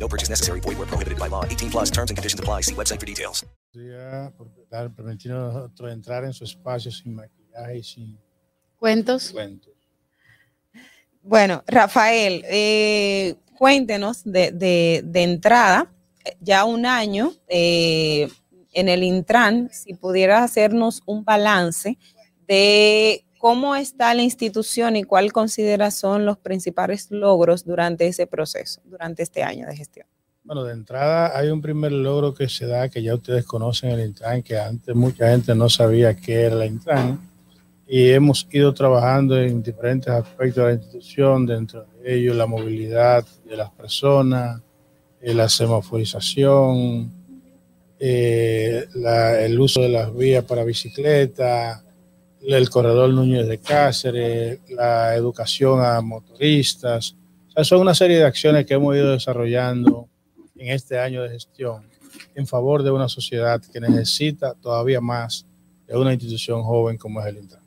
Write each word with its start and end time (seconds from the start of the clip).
No 0.00 0.08
purchase 0.08 0.30
necessary. 0.30 0.60
Void 0.60 0.78
where 0.78 0.86
prohibited 0.88 1.18
by 1.18 1.28
law. 1.28 1.44
18 1.44 1.70
plus 1.70 1.90
terms 1.90 2.10
and 2.10 2.16
conditions 2.16 2.40
apply. 2.40 2.62
See 2.62 2.74
website 2.74 2.98
for 2.98 3.06
details. 3.06 3.44
por 4.36 4.48
dar, 4.70 4.90
permitirnos 4.90 5.54
a 5.54 5.58
nosotros 5.60 5.92
entrar 5.92 6.24
en 6.24 6.32
su 6.32 6.44
espacio 6.44 6.90
sin 6.90 7.14
maquillaje 7.14 7.78
y 7.78 7.82
sin 7.84 8.18
¿Cuentos? 8.78 9.30
cuentos. 9.30 9.72
Bueno, 11.22 11.62
Rafael, 11.66 12.42
eh, 12.48 13.36
cuéntenos 13.58 14.22
de, 14.24 14.52
de- 14.52 15.02
de 15.04 15.22
entrada, 15.22 15.92
ya 16.40 16.64
un 16.64 16.86
año 16.86 17.32
eh, 17.46 18.28
en 18.72 18.88
el 18.88 19.02
Intran, 19.04 19.68
si 19.70 19.92
pudieras 19.94 20.42
hacernos 20.42 21.02
un 21.06 21.24
balance 21.24 21.98
de 22.48 23.24
cómo 23.40 23.74
está 23.74 24.12
la 24.12 24.20
institución 24.22 24.96
y 24.96 25.02
cuál 25.04 25.32
consideras 25.32 25.94
son 25.94 26.26
los 26.26 26.36
principales 26.36 27.10
logros 27.10 27.64
durante 27.64 28.06
ese 28.06 28.26
proceso, 28.26 28.82
durante 28.84 29.22
este 29.22 29.42
año 29.42 29.66
de 29.66 29.74
gestión. 29.74 30.06
Bueno, 30.44 30.62
de 30.62 30.74
entrada 30.74 31.36
hay 31.36 31.48
un 31.48 31.62
primer 31.62 31.90
logro 31.90 32.34
que 32.34 32.50
se 32.50 32.66
da, 32.66 32.90
que 32.90 33.02
ya 33.02 33.14
ustedes 33.14 33.46
conocen 33.46 33.90
el 33.92 34.04
Intran, 34.04 34.42
que 34.42 34.58
antes 34.58 34.94
mucha 34.94 35.30
gente 35.30 35.54
no 35.54 35.70
sabía 35.70 36.14
qué 36.14 36.42
era 36.42 36.56
la 36.56 36.66
Intran, 36.66 37.18
y 37.88 38.10
hemos 38.10 38.46
ido 38.50 38.74
trabajando 38.74 39.40
en 39.40 39.62
diferentes 39.62 40.12
aspectos 40.12 40.62
de 40.66 40.70
la 40.70 40.78
institución, 40.78 41.46
dentro 41.46 41.86
de 42.02 42.14
ellos 42.16 42.36
la 42.36 42.46
movilidad 42.46 43.24
de 43.48 43.56
las 43.56 43.70
personas, 43.70 44.60
eh, 45.22 45.32
la 45.32 45.48
semaforización, 45.48 47.10
eh, 47.98 48.86
la- 48.94 49.40
el 49.40 49.58
uso 49.58 49.80
de 49.80 49.88
las 49.88 50.14
vías 50.14 50.44
para 50.44 50.62
bicicleta, 50.62 51.82
el 52.42 52.70
corredor 52.70 53.10
Núñez 53.10 53.46
de 53.46 53.58
Cáceres, 53.58 54.60
la 54.70 55.14
educación 55.14 55.84
a 55.84 56.00
motoristas. 56.00 57.14
O 57.48 57.52
sea, 57.52 57.64
son 57.64 57.80
una 57.80 57.94
serie 57.94 58.18
de 58.18 58.24
acciones 58.24 58.66
que 58.66 58.74
hemos 58.74 58.94
ido 58.96 59.12
desarrollando 59.12 60.08
en 60.56 60.72
este 60.72 60.98
año 60.98 61.22
de 61.22 61.30
gestión 61.30 61.88
en 62.34 62.46
favor 62.46 62.82
de 62.82 62.90
una 62.90 63.08
sociedad 63.08 63.60
que 63.60 63.80
necesita 63.80 64.54
todavía 64.54 65.00
más 65.00 65.46
de 65.86 65.96
una 65.96 66.12
institución 66.12 66.62
joven 66.62 66.96
como 66.96 67.20
es 67.20 67.26
el 67.26 67.38
Intran. 67.38 67.62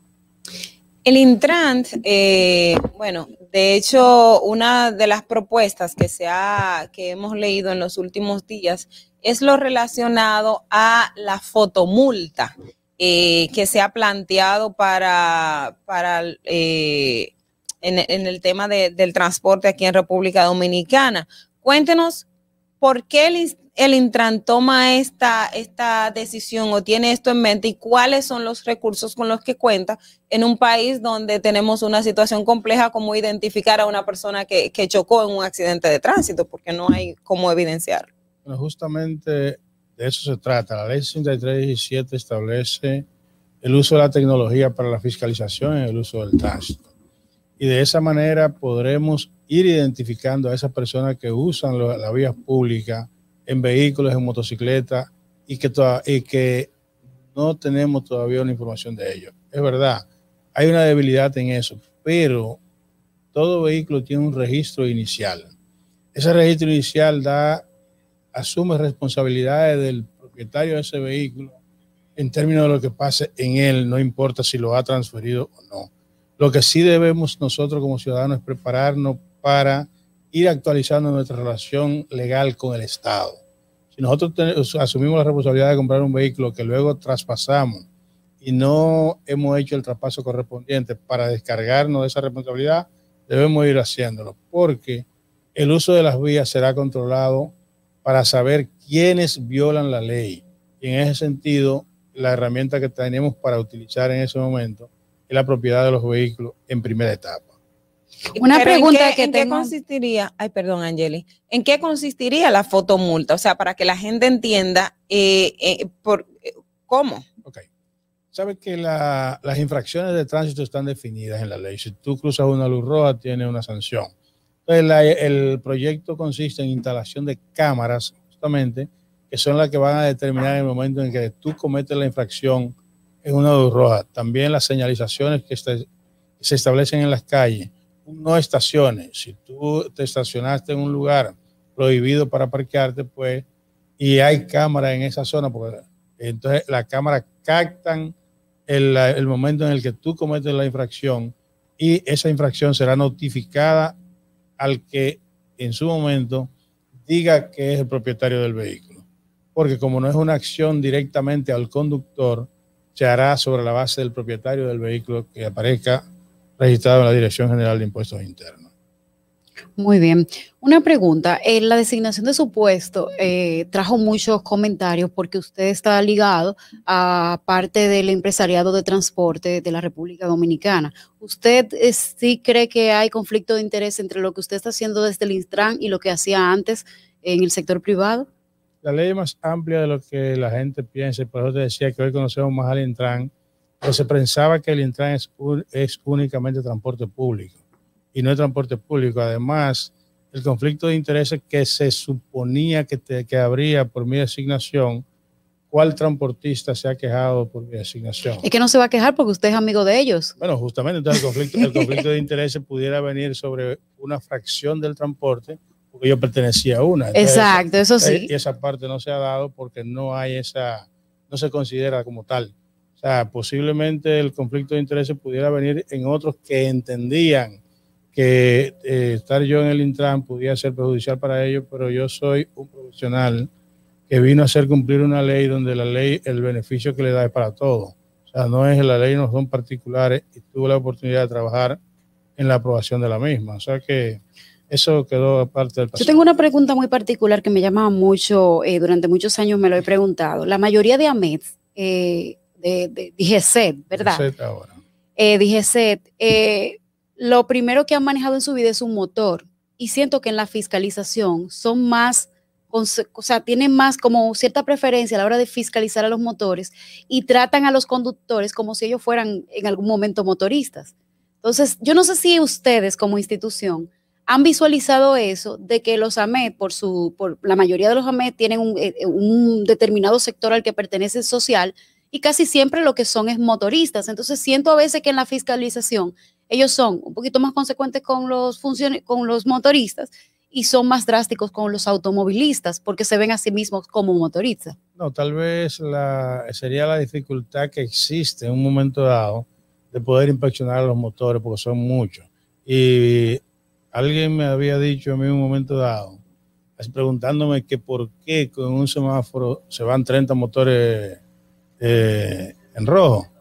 El 1.03 1.17
Intrant, 1.17 1.87
eh, 2.03 2.77
bueno, 2.97 3.27
de 3.51 3.75
hecho, 3.75 4.41
una 4.41 4.91
de 4.91 5.05
las 5.05 5.21
propuestas 5.23 5.95
que 5.95 6.07
se 6.07 6.27
ha, 6.27 6.89
que 6.93 7.09
hemos 7.09 7.35
leído 7.35 7.73
en 7.73 7.79
los 7.79 7.97
últimos 7.97 8.47
días 8.47 8.87
es 9.21 9.41
lo 9.41 9.57
relacionado 9.57 10.63
a 10.69 11.11
la 11.17 11.39
fotomulta 11.39 12.55
eh, 12.99 13.49
que 13.53 13.65
se 13.65 13.81
ha 13.81 13.89
planteado 13.89 14.73
para, 14.73 15.77
para 15.85 16.23
eh, 16.43 17.33
en, 17.81 18.27
el 18.27 18.39
tema 18.41 18.67
de- 18.67 18.91
del 18.91 19.13
transporte 19.13 19.67
aquí 19.67 19.85
en 19.85 19.93
República 19.93 20.43
Dominicana. 20.45 21.27
Cuéntenos 21.59 22.27
por 22.79 23.05
qué 23.07 23.27
el, 23.27 23.57
el 23.75 23.93
Intran 23.93 24.41
toma 24.45 24.95
esta, 24.95 25.47
esta 25.47 26.11
decisión 26.11 26.71
o 26.71 26.83
tiene 26.83 27.11
esto 27.11 27.31
en 27.31 27.41
mente 27.41 27.67
y 27.69 27.73
cuáles 27.75 28.25
son 28.25 28.45
los 28.45 28.63
recursos 28.65 29.15
con 29.15 29.27
los 29.27 29.41
que 29.41 29.55
cuenta 29.55 29.97
en 30.29 30.43
un 30.43 30.57
país 30.57 31.01
donde 31.01 31.39
tenemos 31.39 31.81
una 31.81 32.03
situación 32.03 32.45
compleja 32.45 32.91
como 32.91 33.15
identificar 33.15 33.79
a 33.81 33.85
una 33.85 34.05
persona 34.05 34.45
que, 34.45 34.71
que 34.71 34.87
chocó 34.87 35.23
en 35.23 35.35
un 35.35 35.43
accidente 35.43 35.87
de 35.89 35.99
tránsito, 35.99 36.45
porque 36.47 36.71
no 36.73 36.89
hay 36.89 37.15
cómo 37.23 37.51
evidenciarlo. 37.51 38.13
Justamente 38.57 39.57
de 39.97 40.07
eso 40.07 40.33
se 40.33 40.37
trata. 40.37 40.75
La 40.75 40.87
ley 40.87 41.01
6317 41.01 42.15
establece 42.15 43.05
el 43.61 43.75
uso 43.75 43.95
de 43.95 44.01
la 44.01 44.09
tecnología 44.09 44.73
para 44.73 44.89
la 44.89 44.99
fiscalización 44.99 45.77
en 45.77 45.83
el 45.83 45.97
uso 45.97 46.25
del 46.25 46.37
tránsito. 46.37 46.89
Y 47.57 47.67
de 47.67 47.81
esa 47.81 48.01
manera 48.01 48.53
podremos 48.53 49.31
ir 49.47 49.65
identificando 49.65 50.49
a 50.49 50.53
esas 50.53 50.71
personas 50.71 51.17
que 51.17 51.31
usan 51.31 51.77
la 51.77 52.11
vía 52.11 52.33
pública 52.33 53.09
en 53.45 53.61
vehículos, 53.61 54.13
en 54.13 54.25
motocicletas 54.25 55.11
y 55.47 55.57
que, 55.57 55.71
y 56.05 56.21
que 56.21 56.71
no 57.35 57.55
tenemos 57.55 58.03
todavía 58.03 58.41
una 58.41 58.51
información 58.51 58.95
de 58.95 59.13
ellos. 59.13 59.33
Es 59.51 59.61
verdad, 59.61 60.07
hay 60.53 60.67
una 60.67 60.83
debilidad 60.83 61.35
en 61.37 61.49
eso, 61.49 61.79
pero 62.03 62.59
todo 63.31 63.63
vehículo 63.63 64.03
tiene 64.03 64.27
un 64.27 64.33
registro 64.33 64.87
inicial. 64.87 65.45
Ese 66.13 66.31
registro 66.33 66.69
inicial 66.69 67.23
da 67.23 67.65
asume 68.33 68.77
responsabilidades 68.77 69.79
del 69.79 70.03
propietario 70.03 70.75
de 70.75 70.81
ese 70.81 70.99
vehículo 70.99 71.51
en 72.15 72.31
términos 72.31 72.63
de 72.63 72.69
lo 72.69 72.81
que 72.81 72.91
pase 72.91 73.31
en 73.37 73.57
él, 73.57 73.89
no 73.89 73.99
importa 73.99 74.43
si 74.43 74.57
lo 74.57 74.75
ha 74.75 74.83
transferido 74.83 75.49
o 75.55 75.61
no. 75.75 75.91
Lo 76.37 76.51
que 76.51 76.61
sí 76.61 76.81
debemos 76.81 77.39
nosotros 77.39 77.81
como 77.81 77.99
ciudadanos 77.99 78.39
es 78.39 78.43
prepararnos 78.43 79.17
para 79.41 79.87
ir 80.31 80.49
actualizando 80.49 81.11
nuestra 81.11 81.35
relación 81.37 82.07
legal 82.09 82.57
con 82.57 82.75
el 82.75 82.81
Estado. 82.81 83.31
Si 83.95 84.01
nosotros 84.01 84.75
asumimos 84.75 85.17
la 85.19 85.23
responsabilidad 85.23 85.69
de 85.69 85.75
comprar 85.75 86.01
un 86.01 86.11
vehículo 86.11 86.51
que 86.51 86.63
luego 86.63 86.97
traspasamos 86.97 87.85
y 88.39 88.51
no 88.51 89.19
hemos 89.25 89.59
hecho 89.59 89.75
el 89.75 89.83
traspaso 89.83 90.23
correspondiente 90.23 90.95
para 90.95 91.27
descargarnos 91.27 92.01
de 92.01 92.07
esa 92.07 92.21
responsabilidad, 92.21 92.87
debemos 93.27 93.65
ir 93.67 93.77
haciéndolo, 93.77 94.35
porque 94.49 95.05
el 95.53 95.71
uso 95.71 95.93
de 95.93 96.03
las 96.03 96.19
vías 96.19 96.49
será 96.49 96.73
controlado 96.73 97.53
para 98.03 98.25
saber 98.25 98.69
quiénes 98.87 99.47
violan 99.47 99.89
la 99.89 100.01
ley. 100.01 100.43
Y 100.79 100.89
en 100.89 100.99
ese 100.99 101.15
sentido, 101.15 101.85
la 102.13 102.33
herramienta 102.33 102.79
que 102.79 102.89
tenemos 102.89 103.35
para 103.35 103.59
utilizar 103.59 104.11
en 104.11 104.21
ese 104.21 104.37
momento 104.37 104.89
es 105.27 105.33
la 105.35 105.45
propiedad 105.45 105.85
de 105.85 105.91
los 105.91 106.07
vehículos 106.07 106.53
en 106.67 106.81
primera 106.81 107.13
etapa. 107.13 107.45
Una 108.39 108.57
Pero 108.59 108.71
¿en 108.71 108.75
pregunta 108.77 109.09
qué- 109.09 109.15
que 109.15 109.23
¿En 109.23 109.31
qué 109.31 109.49
consistiría? 109.49 110.33
Ay, 110.37 110.49
perdón, 110.49 110.83
Angeli. 110.83 111.25
¿En 111.49 111.63
qué 111.63 111.79
consistiría 111.79 112.51
la 112.51 112.63
fotomulta? 112.63 113.33
O 113.33 113.37
sea, 113.37 113.55
para 113.55 113.73
que 113.73 113.85
la 113.85 113.97
gente 113.97 114.27
entienda 114.27 114.95
eh, 115.09 115.53
eh, 115.59 115.87
por, 116.01 116.27
eh, 116.41 116.53
cómo. 116.85 117.23
Ok. 117.43 117.59
Sabes 118.29 118.57
que 118.59 118.77
la- 118.77 119.39
las 119.43 119.57
infracciones 119.59 120.13
de 120.13 120.25
tránsito 120.25 120.63
están 120.63 120.85
definidas 120.85 121.41
en 121.41 121.49
la 121.49 121.57
ley. 121.57 121.77
Si 121.77 121.91
tú 121.91 122.17
cruzas 122.17 122.47
una 122.47 122.67
luz 122.67 122.83
roja, 122.85 123.17
tiene 123.19 123.47
una 123.47 123.61
sanción. 123.61 124.05
Entonces, 124.65 124.85
la- 124.85 125.03
el 125.03 125.59
proyecto 125.61 126.15
consiste 126.15 126.63
en 126.63 126.69
instalación 126.69 127.25
de 127.25 127.37
cámaras, 127.53 128.13
justamente, 128.29 128.87
que 129.29 129.37
son 129.37 129.57
las 129.57 129.69
que 129.69 129.77
van 129.77 129.97
a 129.97 130.03
determinar 130.03 130.55
el 130.57 130.63
momento 130.63 131.03
en 131.03 131.11
que 131.11 131.31
tú 131.31 131.55
cometes 131.55 131.97
la 131.97 132.05
infracción 132.05 132.73
en 133.23 133.35
una 133.35 133.53
luz 133.53 133.73
roja. 133.73 134.03
También 134.13 134.51
las 134.51 134.63
señalizaciones 134.63 135.43
que, 135.43 135.55
se 135.55 136.55
establecen 136.55 137.01
en 137.01 137.09
las 137.09 137.23
calles. 137.23 137.69
No 138.05 138.37
estaciones. 138.37 139.11
Si 139.13 139.33
tú 139.45 139.89
te 139.95 140.03
estacionaste 140.03 140.73
en 140.73 140.79
un 140.79 140.91
lugar 140.91 141.33
prohibido 141.75 142.29
para 142.29 142.49
parquearte, 142.49 143.03
pues, 143.03 143.43
y 143.97 144.19
hay 144.19 144.45
cámara 144.45 144.93
en 144.93 145.03
esa 145.03 145.25
zona, 145.25 145.49
porque 145.49 145.79
entonces 146.17 146.63
las 146.67 146.85
cámaras 146.85 147.23
captan 147.43 148.13
el, 148.67 148.95
el 148.95 149.27
momento 149.27 149.65
en 149.65 149.73
el 149.73 149.81
que 149.81 149.93
tú 149.93 150.15
cometes 150.15 150.53
la 150.53 150.65
infracción 150.65 151.33
y 151.77 152.01
esa 152.05 152.29
infracción 152.29 152.73
será 152.73 152.95
notificada 152.95 153.95
al 154.57 154.85
que 154.85 155.19
en 155.57 155.73
su 155.73 155.85
momento 155.85 156.49
diga 157.05 157.51
que 157.51 157.73
es 157.73 157.79
el 157.79 157.87
propietario 157.87 158.41
del 158.41 158.53
vehículo. 158.53 159.03
Porque 159.53 159.77
como 159.77 159.99
no 159.99 160.09
es 160.09 160.15
una 160.15 160.33
acción 160.33 160.81
directamente 160.81 161.51
al 161.51 161.69
conductor, 161.69 162.47
se 162.93 163.05
hará 163.05 163.35
sobre 163.37 163.63
la 163.63 163.71
base 163.71 164.01
del 164.01 164.11
propietario 164.11 164.67
del 164.67 164.79
vehículo 164.79 165.27
que 165.31 165.45
aparezca 165.45 166.03
registrado 166.57 167.01
en 167.01 167.05
la 167.05 167.11
Dirección 167.11 167.49
General 167.49 167.77
de 167.77 167.85
Impuestos 167.85 168.21
Internos. 168.21 168.62
Muy 169.75 169.99
bien. 169.99 170.27
Una 170.59 170.81
pregunta. 170.81 171.39
En 171.43 171.67
la 171.67 171.75
designación 171.75 172.25
de 172.25 172.33
su 172.33 172.51
puesto 172.51 173.09
eh, 173.19 173.65
trajo 173.69 173.97
muchos 173.97 174.41
comentarios 174.43 175.09
porque 175.09 175.37
usted 175.37 175.65
está 175.65 176.01
ligado 176.01 176.55
a 176.85 177.41
parte 177.45 177.87
del 177.87 178.09
empresariado 178.09 178.71
de 178.71 178.83
transporte 178.83 179.61
de 179.61 179.71
la 179.71 179.81
República 179.81 180.27
Dominicana. 180.27 180.93
¿Usted 181.19 181.67
eh, 181.73 181.93
sí 181.93 182.39
cree 182.43 182.69
que 182.69 182.91
hay 182.91 183.09
conflicto 183.09 183.55
de 183.55 183.61
interés 183.61 183.99
entre 183.99 184.21
lo 184.21 184.33
que 184.33 184.41
usted 184.41 184.57
está 184.57 184.69
haciendo 184.69 185.03
desde 185.03 185.25
el 185.25 185.31
Intran 185.31 185.77
y 185.79 185.89
lo 185.89 185.99
que 185.99 186.11
hacía 186.11 186.51
antes 186.51 186.85
en 187.21 187.43
el 187.43 187.51
sector 187.51 187.81
privado? 187.81 188.27
La 188.81 188.91
ley 188.91 189.09
es 189.09 189.15
más 189.15 189.37
amplia 189.41 189.81
de 189.81 189.87
lo 189.87 190.01
que 190.01 190.35
la 190.35 190.51
gente 190.51 190.83
piensa, 190.83 191.25
por 191.25 191.43
eso 191.43 191.53
te 191.53 191.59
decía 191.59 191.91
que 191.91 192.03
hoy 192.03 192.11
conocemos 192.11 192.51
más 192.51 192.69
al 192.69 192.79
Intran, 192.79 193.31
pero 193.79 193.93
se 193.93 194.05
pensaba 194.05 194.61
que 194.61 194.71
el 194.71 194.81
Intran 194.81 195.13
es, 195.13 195.31
es 195.71 195.99
únicamente 196.03 196.61
transporte 196.61 197.07
público 197.07 197.62
y 198.13 198.21
no 198.21 198.31
es 198.31 198.37
transporte 198.37 198.77
público. 198.77 199.19
Además, 199.21 199.93
el 200.31 200.41
conflicto 200.43 200.87
de 200.87 200.95
intereses 200.95 201.41
que 201.47 201.65
se 201.65 201.91
suponía 201.91 202.83
que, 202.85 202.97
te- 202.97 203.25
que 203.25 203.37
habría 203.37 203.85
por 203.85 204.05
mi 204.05 204.17
designación, 204.17 205.05
¿cuál 205.69 205.95
transportista 205.95 206.75
se 206.75 206.87
ha 206.87 206.95
quejado 206.95 207.47
por 207.49 207.63
mi 207.63 207.77
asignación? 207.77 208.37
Es 208.43 208.49
que 208.49 208.59
no 208.59 208.67
se 208.67 208.77
va 208.77 208.85
a 208.85 208.89
quejar 208.89 209.15
porque 209.15 209.31
usted 209.31 209.49
es 209.49 209.55
amigo 209.55 209.83
de 209.85 209.99
ellos. 209.99 210.35
Bueno, 210.39 210.57
justamente 210.57 210.99
entonces 210.99 211.23
el 211.23 211.27
conflicto, 211.27 211.57
el 211.59 211.73
conflicto 211.73 212.09
de 212.09 212.17
intereses 212.17 212.61
pudiera 212.65 213.01
venir 213.01 213.35
sobre 213.35 213.79
una 213.97 214.19
fracción 214.19 214.79
del 214.81 214.95
transporte 214.95 215.57
porque 215.91 216.09
yo 216.09 216.19
pertenecía 216.19 216.77
a 216.79 216.83
una. 216.83 217.07
Entonces, 217.09 217.37
Exacto, 217.37 217.77
eso 217.77 217.99
sí. 217.99 218.25
Y 218.29 218.33
esa 218.33 218.59
parte 218.59 218.87
no 218.87 218.99
se 218.99 219.11
ha 219.11 219.17
dado 219.17 219.49
porque 219.49 219.83
no 219.83 220.15
hay 220.15 220.35
esa, 220.35 220.87
no 221.29 221.37
se 221.37 221.49
considera 221.51 222.03
como 222.03 222.23
tal. 222.23 222.55
O 222.95 222.97
sea, 222.97 223.29
posiblemente 223.29 224.19
el 224.19 224.33
conflicto 224.33 224.73
de 224.75 224.81
intereses 224.81 225.15
pudiera 225.17 225.49
venir 225.51 225.85
en 225.91 226.05
otros 226.07 226.35
que 226.37 226.67
entendían 226.67 227.61
que 228.13 228.75
eh, 228.83 229.13
estar 229.15 229.41
yo 229.41 229.61
en 229.61 229.67
el 229.67 229.81
Intran 229.81 230.23
podía 230.23 230.55
ser 230.55 230.73
perjudicial 230.73 231.17
para 231.17 231.43
ellos, 231.45 231.65
pero 231.69 231.89
yo 231.89 232.07
soy 232.07 232.47
un 232.55 232.67
profesional 232.67 233.49
que 234.07 234.19
vino 234.19 234.43
a 234.43 234.45
hacer 234.45 234.67
cumplir 234.67 235.01
una 235.01 235.21
ley 235.21 235.47
donde 235.47 235.75
la 235.75 235.85
ley, 235.85 236.21
el 236.23 236.41
beneficio 236.41 236.95
que 236.95 237.03
le 237.03 237.11
da 237.11 237.25
es 237.25 237.31
para 237.31 237.55
todos. 237.55 237.95
O 238.25 238.27
sea, 238.31 238.47
no 238.47 238.67
es 238.67 238.83
la 238.85 238.99
ley, 238.99 239.15
no 239.15 239.31
son 239.31 239.47
particulares 239.47 240.23
y 240.35 240.41
tuve 240.41 240.69
la 240.69 240.77
oportunidad 240.77 241.21
de 241.21 241.27
trabajar 241.27 241.79
en 242.37 242.47
la 242.47 242.55
aprobación 242.55 243.01
de 243.01 243.09
la 243.09 243.17
misma. 243.17 243.55
O 243.55 243.59
sea 243.59 243.79
que 243.79 244.21
eso 244.69 245.05
quedó 245.05 245.39
aparte 245.39 245.81
del 245.81 245.89
pasado. 245.89 246.05
Yo 246.05 246.11
tengo 246.11 246.21
una 246.21 246.35
pregunta 246.35 246.75
muy 246.75 246.87
particular 246.87 247.41
que 247.41 247.49
me 247.49 247.61
llama 247.61 247.89
mucho, 247.89 248.63
eh, 248.63 248.79
durante 248.79 249.07
muchos 249.07 249.39
años 249.39 249.59
me 249.59 249.69
lo 249.69 249.75
he 249.75 249.83
preguntado. 249.83 250.45
La 250.45 250.59
mayoría 250.59 250.97
de 250.97 251.07
AMETs, 251.07 251.57
eh, 251.75 252.37
de, 252.57 252.87
de, 252.89 253.13
DGCET, 253.17 253.87
¿verdad? 253.89 254.17
DGCET 254.17 254.41
ahora. 254.41 254.73
Eh, 255.15 255.37
DGCET, 255.37 256.13
eh, 256.17 256.79
lo 257.23 257.47
primero 257.47 257.85
que 257.85 257.95
han 257.95 258.03
manejado 258.03 258.35
en 258.35 258.41
su 258.41 258.53
vida 258.53 258.69
es 258.69 258.81
un 258.81 258.93
motor 258.93 259.45
y 259.77 259.87
siento 259.87 260.19
que 260.19 260.27
en 260.27 260.35
la 260.35 260.45
fiscalización 260.45 261.49
son 261.49 261.87
más 261.87 262.27
o 262.69 263.21
sea, 263.21 263.39
tienen 263.39 263.71
más 263.71 263.97
como 263.97 264.33
cierta 264.35 264.63
preferencia 264.63 265.15
a 265.15 265.19
la 265.19 265.25
hora 265.25 265.37
de 265.37 265.45
fiscalizar 265.45 266.03
a 266.03 266.09
los 266.09 266.19
motores 266.19 266.73
y 267.07 267.21
tratan 267.21 267.65
a 267.65 267.71
los 267.71 267.85
conductores 267.85 268.51
como 268.51 268.75
si 268.75 268.87
ellos 268.87 269.01
fueran 269.01 269.45
en 269.51 269.67
algún 269.67 269.87
momento 269.87 270.25
motoristas. 270.25 270.95
Entonces, 271.35 271.77
yo 271.79 271.93
no 271.93 272.03
sé 272.03 272.17
si 272.17 272.41
ustedes 272.41 272.97
como 272.97 273.17
institución 273.17 273.89
han 274.25 274.43
visualizado 274.43 275.15
eso 275.15 275.57
de 275.57 275.81
que 275.81 275.97
los 275.97 276.17
AMET, 276.17 276.57
por 276.57 276.73
su, 276.73 277.13
por 277.15 277.37
la 277.41 277.55
mayoría 277.55 277.87
de 277.87 277.95
los 277.95 278.07
AMET 278.07 278.35
tienen 278.35 278.73
eh, 278.77 279.05
un 279.05 279.63
determinado 279.63 280.19
sector 280.19 280.51
al 280.51 280.63
que 280.63 280.73
pertenece 280.73 281.23
social 281.23 281.73
y 282.09 282.19
casi 282.19 282.45
siempre 282.45 282.83
lo 282.83 282.95
que 282.95 283.05
son 283.05 283.29
es 283.29 283.39
motoristas. 283.39 284.07
Entonces, 284.07 284.39
siento 284.39 284.71
a 284.71 284.75
veces 284.75 285.01
que 285.01 285.09
en 285.09 285.15
la 285.15 285.25
fiscalización 285.25 286.15
ellos 286.49 286.71
son 286.71 286.99
un 287.03 287.13
poquito 287.13 287.39
más 287.39 287.53
consecuentes 287.53 288.01
con 288.01 288.29
los, 288.29 288.61
con 289.03 289.27
los 289.27 289.45
motoristas 289.45 290.09
y 290.49 290.65
son 290.65 290.87
más 290.87 291.05
drásticos 291.05 291.51
con 291.51 291.71
los 291.71 291.87
automovilistas 291.87 292.79
porque 292.79 293.05
se 293.05 293.17
ven 293.17 293.31
a 293.31 293.39
sí 293.39 293.51
mismos 293.51 293.87
como 293.87 294.13
motoristas. 294.13 294.77
No, 294.95 295.11
tal 295.11 295.33
vez 295.33 295.79
la, 295.79 296.45
sería 296.51 296.85
la 296.85 296.99
dificultad 296.99 297.71
que 297.71 297.81
existe 297.81 298.45
en 298.45 298.51
un 298.51 298.61
momento 298.61 299.01
dado 299.01 299.47
de 299.91 299.99
poder 299.99 300.29
inspeccionar 300.29 300.83
los 300.83 300.95
motores 300.95 301.41
porque 301.41 301.59
son 301.59 301.79
muchos. 301.79 302.25
Y 302.65 303.39
alguien 303.91 304.37
me 304.37 304.45
había 304.45 304.77
dicho 304.77 305.13
a 305.13 305.17
mí 305.17 305.25
en 305.25 305.31
un 305.31 305.39
momento 305.39 305.75
dado, 305.75 306.19
preguntándome 306.93 307.65
que 307.65 307.79
por 307.79 308.11
qué 308.23 308.51
con 308.51 308.73
un 308.73 308.87
semáforo 308.87 309.63
se 309.69 309.83
van 309.83 310.03
30 310.03 310.33
motores 310.35 311.19
eh, 311.79 312.53
en 312.75 312.85
rojo 312.85 313.32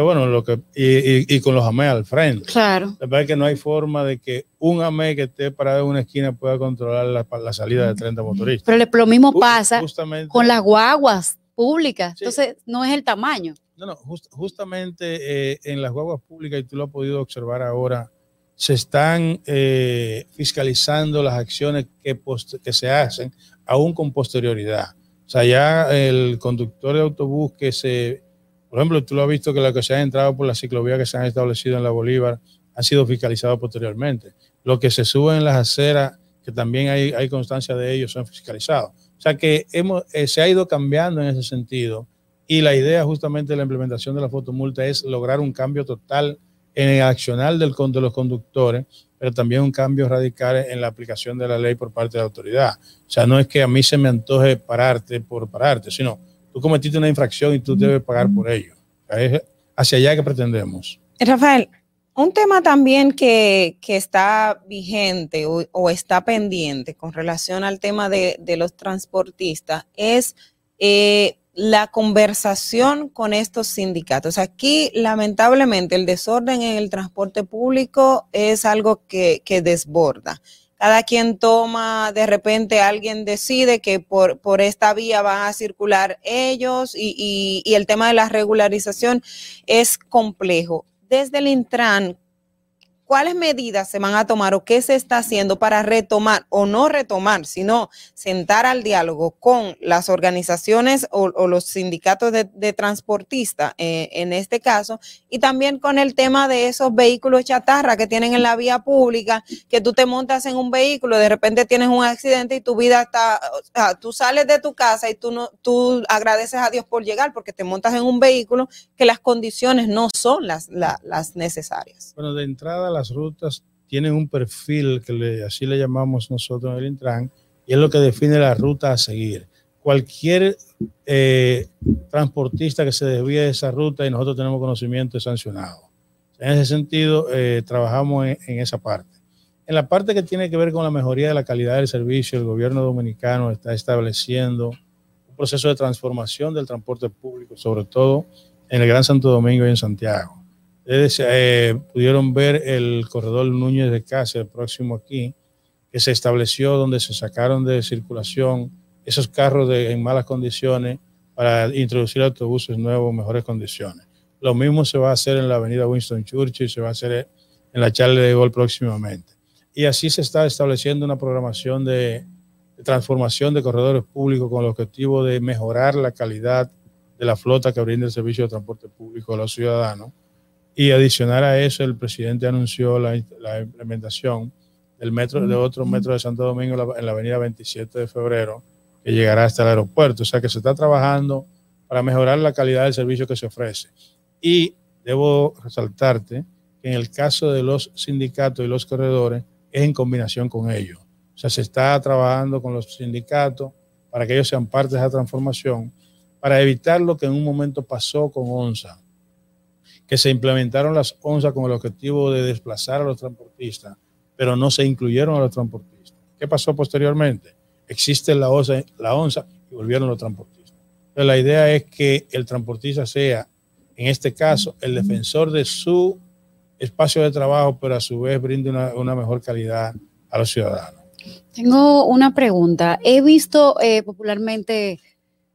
bueno, 0.00 0.26
lo 0.26 0.42
que, 0.42 0.58
y, 0.74 1.40
con 1.40 1.54
los 1.54 1.64
AME 1.64 1.86
al 1.86 2.06
frente. 2.06 2.46
Claro. 2.46 2.96
La 2.98 3.06
verdad 3.06 3.20
es 3.22 3.26
que 3.26 3.36
no 3.36 3.44
hay 3.44 3.56
forma 3.56 4.04
de 4.04 4.18
que 4.18 4.46
un 4.58 4.82
AME 4.82 5.14
que 5.14 5.24
esté 5.24 5.50
parado 5.50 5.80
en 5.80 5.86
una 5.86 6.00
esquina 6.00 6.32
pueda 6.32 6.56
controlar 6.58 7.06
la, 7.06 7.52
salida 7.52 7.88
de 7.88 7.94
30 7.94 8.22
motoristas. 8.22 8.64
Pero 8.64 8.90
lo 8.90 9.06
mismo 9.06 9.38
pasa 9.38 9.82
con 10.28 10.48
las 10.48 10.62
guaguas 10.62 11.38
públicas. 11.54 12.14
Entonces, 12.18 12.56
no 12.64 12.84
es 12.84 12.92
el 12.92 13.04
tamaño. 13.04 13.54
No, 13.76 13.86
no, 13.86 13.96
justamente 13.96 15.52
eh, 15.52 15.60
en 15.64 15.82
las 15.82 15.92
guaguas 15.92 16.20
públicas, 16.26 16.60
y 16.60 16.64
tú 16.64 16.76
lo 16.76 16.84
has 16.84 16.90
podido 16.90 17.20
observar 17.20 17.62
ahora, 17.62 18.10
se 18.54 18.74
están 18.74 19.40
eh, 19.44 20.26
fiscalizando 20.32 21.22
las 21.22 21.34
acciones 21.34 21.86
que, 22.02 22.18
que 22.62 22.72
se 22.72 22.90
hacen 22.90 23.34
aún 23.66 23.92
con 23.92 24.12
posterioridad. 24.12 24.94
O 25.26 25.28
sea, 25.28 25.44
ya 25.44 25.90
el 25.92 26.38
conductor 26.38 26.94
de 26.94 27.00
autobús 27.00 27.52
que 27.58 27.72
se 27.72 28.22
por 28.72 28.78
ejemplo, 28.78 29.04
tú 29.04 29.14
lo 29.14 29.24
has 29.24 29.28
visto 29.28 29.52
que 29.52 29.60
los 29.60 29.74
que 29.74 29.82
se 29.82 29.94
han 29.94 30.00
entrado 30.00 30.34
por 30.34 30.46
la 30.46 30.54
ciclovía 30.54 30.96
que 30.96 31.04
se 31.04 31.18
han 31.18 31.26
establecido 31.26 31.76
en 31.76 31.84
la 31.84 31.90
Bolívar 31.90 32.40
han 32.74 32.82
sido 32.82 33.06
fiscalizados 33.06 33.60
posteriormente. 33.60 34.32
Lo 34.64 34.80
que 34.80 34.90
se 34.90 35.04
sube 35.04 35.36
en 35.36 35.44
las 35.44 35.56
aceras, 35.56 36.18
que 36.42 36.52
también 36.52 36.88
hay, 36.88 37.12
hay 37.12 37.28
constancia 37.28 37.76
de 37.76 37.92
ellos, 37.92 38.12
son 38.12 38.26
fiscalizados. 38.26 38.92
O 38.92 39.20
sea 39.20 39.36
que 39.36 39.66
hemos, 39.72 40.04
eh, 40.14 40.26
se 40.26 40.40
ha 40.40 40.48
ido 40.48 40.66
cambiando 40.66 41.20
en 41.20 41.28
ese 41.28 41.42
sentido 41.42 42.08
y 42.46 42.62
la 42.62 42.74
idea 42.74 43.04
justamente 43.04 43.52
de 43.52 43.58
la 43.58 43.64
implementación 43.64 44.14
de 44.14 44.22
la 44.22 44.30
fotomulta 44.30 44.86
es 44.86 45.04
lograr 45.04 45.38
un 45.40 45.52
cambio 45.52 45.84
total 45.84 46.38
en 46.74 46.88
el 46.88 47.02
accional 47.02 47.58
del, 47.58 47.74
de 47.76 48.00
los 48.00 48.14
conductores, 48.14 48.86
pero 49.18 49.32
también 49.32 49.60
un 49.60 49.70
cambio 49.70 50.08
radical 50.08 50.56
en 50.56 50.80
la 50.80 50.86
aplicación 50.86 51.36
de 51.36 51.46
la 51.46 51.58
ley 51.58 51.74
por 51.74 51.92
parte 51.92 52.16
de 52.16 52.20
la 52.20 52.24
autoridad. 52.24 52.72
O 53.06 53.10
sea, 53.10 53.26
no 53.26 53.38
es 53.38 53.46
que 53.46 53.62
a 53.62 53.68
mí 53.68 53.82
se 53.82 53.98
me 53.98 54.08
antoje 54.08 54.56
pararte 54.56 55.20
por 55.20 55.50
pararte, 55.50 55.90
sino 55.90 56.31
tú 56.52 56.60
cometiste 56.60 56.98
una 56.98 57.08
infracción 57.08 57.54
y 57.54 57.60
tú 57.60 57.76
debes 57.76 58.02
pagar 58.02 58.28
por 58.32 58.50
ello. 58.50 58.74
Es 59.08 59.42
hacia 59.76 59.98
allá 59.98 60.16
que 60.16 60.22
pretendemos. 60.22 61.00
Rafael, 61.18 61.68
un 62.14 62.32
tema 62.32 62.62
también 62.62 63.12
que, 63.12 63.78
está 63.86 64.62
vigente 64.66 65.46
o, 65.46 65.90
está 65.90 66.24
pendiente 66.24 66.94
con 66.94 67.12
relación 67.12 67.64
al 67.64 67.80
tema 67.80 68.08
de, 68.08 68.38
los 68.56 68.76
transportistas 68.76 69.86
es 69.96 70.36
eh, 70.78 71.38
la 71.54 71.86
conversación 71.86 73.08
con 73.08 73.32
estos 73.32 73.66
sindicatos. 73.68 74.38
Aquí, 74.38 74.90
lamentablemente, 74.94 75.94
el 75.94 76.06
desorden 76.06 76.60
en 76.62 76.76
el 76.76 76.90
transporte 76.90 77.44
público 77.44 78.28
es 78.32 78.64
algo 78.64 79.06
que, 79.06 79.42
que 79.44 79.62
desborda 79.62 80.40
cada 80.82 81.04
quien 81.04 81.38
toma, 81.38 82.10
de 82.12 82.26
repente 82.26 82.80
alguien 82.80 83.24
decide 83.24 83.78
que 83.78 84.00
por, 84.00 84.40
por 84.40 84.60
esta 84.60 84.92
vía 84.94 85.22
van 85.22 85.42
a 85.46 85.52
circular 85.52 86.18
ellos 86.24 86.96
y, 86.96 87.62
y 87.64 87.74
el 87.74 87.86
tema 87.86 88.08
de 88.08 88.14
la 88.14 88.28
regularización 88.28 89.22
es 89.68 89.96
complejo. 89.96 90.84
Desde 91.08 91.38
el 91.38 91.46
Intran, 91.46 92.18
cuáles 93.04 93.34
medidas 93.34 93.90
se 93.90 93.98
van 93.98 94.14
a 94.14 94.26
tomar 94.26 94.54
o 94.54 94.64
qué 94.64 94.82
se 94.82 94.94
está 94.94 95.18
haciendo 95.18 95.58
para 95.58 95.82
retomar 95.82 96.46
o 96.48 96.66
no 96.66 96.88
retomar, 96.88 97.46
sino 97.46 97.90
sentar 98.14 98.66
al 98.66 98.82
diálogo 98.82 99.32
con 99.32 99.76
las 99.80 100.08
organizaciones 100.08 101.06
o, 101.10 101.28
los 101.46 101.64
sindicatos 101.64 102.32
de, 102.32 102.72
transportistas 102.72 103.74
eh, 103.78 104.08
en 104.12 104.32
este 104.32 104.60
caso 104.60 105.00
y 105.28 105.38
también 105.38 105.78
con 105.78 105.98
el 105.98 106.14
tema 106.14 106.48
de 106.48 106.68
esos 106.68 106.94
vehículos 106.94 107.44
chatarra 107.44 107.96
que 107.96 108.06
tienen 108.06 108.34
en 108.34 108.42
la 108.42 108.56
vía 108.56 108.80
pública, 108.80 109.44
que 109.68 109.80
tú 109.80 109.92
te 109.92 110.06
montas 110.06 110.46
en 110.46 110.56
un 110.56 110.70
vehículo, 110.70 111.18
de 111.18 111.28
repente 111.28 111.66
tienes 111.66 111.88
un 111.88 112.04
accidente 112.04 112.56
y 112.56 112.60
tu 112.60 112.76
vida 112.76 113.02
está, 113.02 113.40
o 113.92 113.96
tú 113.98 114.12
sales 114.12 114.46
de 114.46 114.58
tu 114.58 114.74
casa 114.74 115.10
y 115.10 115.14
tú 115.14 115.32
no, 115.32 115.50
tú 115.62 116.02
agradeces 116.08 116.60
a 116.60 116.70
Dios 116.70 116.84
por 116.84 117.04
llegar 117.04 117.32
porque 117.32 117.52
te 117.52 117.64
montas 117.64 117.94
en 117.94 118.02
un 118.02 118.20
vehículo 118.20 118.68
que 118.96 119.04
las 119.04 119.18
condiciones 119.18 119.88
no 119.88 120.08
son 120.14 120.46
las, 120.46 120.68
las 120.68 121.36
necesarias. 121.36 122.12
Bueno, 122.14 122.34
de 122.34 122.44
entrada 122.44 122.90
la 122.90 123.01
las 123.02 123.10
rutas 123.10 123.64
tienen 123.88 124.14
un 124.14 124.28
perfil 124.28 125.02
que 125.04 125.12
le, 125.12 125.44
así 125.44 125.66
le 125.66 125.76
llamamos 125.76 126.30
nosotros 126.30 126.72
en 126.72 126.78
el 126.78 126.86
Intran, 126.86 127.32
y 127.66 127.72
es 127.72 127.78
lo 127.78 127.90
que 127.90 127.98
define 127.98 128.38
la 128.38 128.54
ruta 128.54 128.92
a 128.92 128.96
seguir. 128.96 129.48
Cualquier 129.80 130.56
eh, 131.04 131.66
transportista 132.10 132.84
que 132.84 132.92
se 132.92 133.04
desvíe 133.04 133.40
de 133.40 133.48
esa 133.48 133.72
ruta 133.72 134.06
y 134.06 134.10
nosotros 134.10 134.36
tenemos 134.36 134.60
conocimiento 134.60 135.18
es 135.18 135.24
sancionado. 135.24 135.90
En 136.38 136.52
ese 136.52 136.66
sentido, 136.66 137.26
eh, 137.32 137.62
trabajamos 137.66 138.26
en, 138.26 138.60
esa 138.60 138.78
parte. 138.78 139.18
En 139.66 139.74
la 139.74 139.88
parte 139.88 140.14
que 140.14 140.22
tiene 140.22 140.48
que 140.48 140.56
ver 140.56 140.72
con 140.72 140.84
la 140.84 140.90
mejoría 140.90 141.28
de 141.28 141.34
la 141.34 141.44
calidad 141.44 141.76
del 141.76 141.88
servicio, 141.88 142.38
el 142.38 142.44
gobierno 142.44 142.82
dominicano 142.82 143.50
está 143.50 143.74
estableciendo 143.74 144.70
un 145.28 145.36
proceso 145.36 145.68
de 145.68 145.74
transformación 145.74 146.54
del 146.54 146.66
transporte 146.66 147.10
público, 147.10 147.56
sobre 147.56 147.84
todo 147.84 148.26
en 148.68 148.80
el 148.80 148.88
Gran 148.88 149.02
Santo 149.02 149.28
Domingo 149.28 149.66
y 149.66 149.70
en 149.70 149.76
Santiago. 149.76 150.41
Ustedes 150.84 151.22
eh, 151.24 151.80
pudieron 151.92 152.34
ver 152.34 152.60
el 152.66 153.06
corredor 153.08 153.46
Núñez 153.46 153.92
de 153.92 154.02
Cáceres, 154.02 154.48
próximo 154.48 154.96
aquí, 154.96 155.32
que 155.92 156.00
se 156.00 156.10
estableció 156.10 156.72
donde 156.76 156.98
se 156.98 157.14
sacaron 157.14 157.64
de 157.64 157.82
circulación 157.84 158.72
esos 159.04 159.28
carros 159.28 159.68
de, 159.68 159.92
en 159.92 160.02
malas 160.02 160.24
condiciones 160.24 160.98
para 161.34 161.72
introducir 161.72 162.20
autobuses 162.22 162.76
nuevos 162.78 163.10
en 163.10 163.16
mejores 163.16 163.44
condiciones. 163.44 164.08
Lo 164.40 164.56
mismo 164.56 164.84
se 164.84 164.98
va 164.98 165.10
a 165.10 165.12
hacer 165.12 165.36
en 165.36 165.48
la 165.48 165.54
avenida 165.54 165.86
Winston 165.86 166.24
Churchill, 166.24 166.68
se 166.68 166.80
va 166.80 166.88
a 166.88 166.92
hacer 166.92 167.28
en 167.72 167.80
la 167.80 167.92
Charle 167.92 168.20
de 168.20 168.34
Gol 168.34 168.50
próximamente. 168.50 169.34
Y 169.72 169.84
así 169.84 170.10
se 170.10 170.20
está 170.20 170.44
estableciendo 170.46 171.04
una 171.04 171.16
programación 171.16 171.84
de, 171.84 172.26
de 172.76 172.82
transformación 172.82 173.54
de 173.54 173.62
corredores 173.62 174.02
públicos 174.02 174.50
con 174.50 174.64
el 174.64 174.70
objetivo 174.70 175.22
de 175.22 175.40
mejorar 175.40 175.94
la 175.94 176.10
calidad 176.10 176.72
de 177.20 177.24
la 177.24 177.36
flota 177.36 177.72
que 177.72 177.80
brinda 177.82 178.06
el 178.06 178.12
servicio 178.12 178.44
de 178.44 178.50
transporte 178.50 178.88
público 178.88 179.34
a 179.34 179.36
los 179.36 179.52
ciudadanos 179.52 180.10
y 180.74 180.90
adicional 180.90 181.44
a 181.44 181.60
eso, 181.60 181.84
el 181.84 181.96
presidente 181.96 182.46
anunció 182.46 182.98
la, 182.98 183.16
implementación 183.16 184.52
del 184.98 185.12
metro, 185.12 185.46
de 185.46 185.54
otro 185.54 185.84
metro 185.84 186.12
de 186.12 186.18
Santo 186.18 186.44
Domingo 186.44 186.94
en 186.96 187.06
la 187.06 187.12
avenida 187.12 187.38
27 187.38 187.98
de 187.98 188.06
febrero, 188.06 188.62
que 189.04 189.12
llegará 189.12 189.44
hasta 189.44 189.62
el 189.62 189.70
aeropuerto. 189.70 190.22
O 190.22 190.26
sea 190.26 190.40
que 190.40 190.48
se 190.48 190.58
está 190.58 190.74
trabajando 190.74 191.46
para 191.88 192.02
mejorar 192.02 192.38
la 192.38 192.52
calidad 192.52 192.84
del 192.84 192.94
servicio 192.94 193.26
que 193.26 193.36
se 193.36 193.46
ofrece. 193.46 193.90
Y 194.40 194.74
debo 195.04 195.54
resaltarte 195.62 196.44
que 196.80 196.88
en 196.88 196.94
el 196.94 197.10
caso 197.10 197.52
de 197.52 197.62
los 197.62 197.90
sindicatos 197.94 198.64
y 198.64 198.68
los 198.68 198.86
corredores 198.86 199.44
es 199.70 199.82
en 199.82 199.92
combinación 199.92 200.48
con 200.48 200.70
ellos. 200.70 200.98
O 201.34 201.38
sea, 201.38 201.50
se 201.50 201.60
está 201.60 202.00
trabajando 202.00 202.62
con 202.62 202.72
los 202.72 202.94
sindicatos 202.94 203.72
para 204.10 204.26
que 204.26 204.34
ellos 204.34 204.48
sean 204.48 204.66
parte 204.66 204.94
de 204.94 205.00
esa 205.00 205.10
transformación, 205.10 205.92
para 206.40 206.60
evitar 206.60 207.00
lo 207.00 207.16
que 207.16 207.26
en 207.26 207.32
un 207.32 207.44
momento 207.44 207.82
pasó 207.82 208.30
con 208.30 208.44
ONSA, 208.46 209.01
que 210.06 210.18
se 210.18 210.30
implementaron 210.30 210.94
las 210.94 211.16
ONSA 211.22 211.52
con 211.52 211.64
el 211.64 211.72
objetivo 211.72 212.30
de 212.30 212.42
desplazar 212.42 213.00
a 213.00 213.04
los 213.04 213.16
transportistas, 213.16 213.96
pero 214.36 214.56
no 214.56 214.70
se 214.70 214.84
incluyeron 214.84 215.36
a 215.36 215.40
los 215.40 215.50
transportistas. 215.50 216.18
¿Qué 216.38 216.48
pasó 216.48 216.74
posteriormente? 216.74 217.54
Existe 217.88 218.34
la 218.34 218.50
ONSA, 218.50 218.84
la 218.98 219.14
y 219.70 219.74
volvieron 219.74 220.08
los 220.08 220.18
transportistas. 220.18 220.76
La 221.14 221.38
idea 221.38 221.72
es 221.72 221.84
que 221.84 222.26
el 222.30 222.46
transportista 222.46 223.06
sea, 223.06 223.46
en 223.96 224.08
este 224.08 224.32
caso, 224.32 224.76
el 224.80 224.94
defensor 224.94 225.50
de 225.50 225.64
su 225.64 226.18
espacio 226.78 227.22
de 227.22 227.30
trabajo, 227.30 227.78
pero 227.80 227.94
a 227.94 228.00
su 228.00 228.20
vez 228.20 228.40
brinde 228.40 228.70
una, 228.70 228.94
una 228.94 229.14
mejor 229.14 229.40
calidad 229.40 229.94
a 230.30 230.38
los 230.38 230.50
ciudadanos. 230.50 231.02
Tengo 231.52 232.06
una 232.06 232.34
pregunta. 232.34 232.98
He 233.04 233.20
visto 233.20 233.80
eh, 233.80 234.02
popularmente 234.02 234.98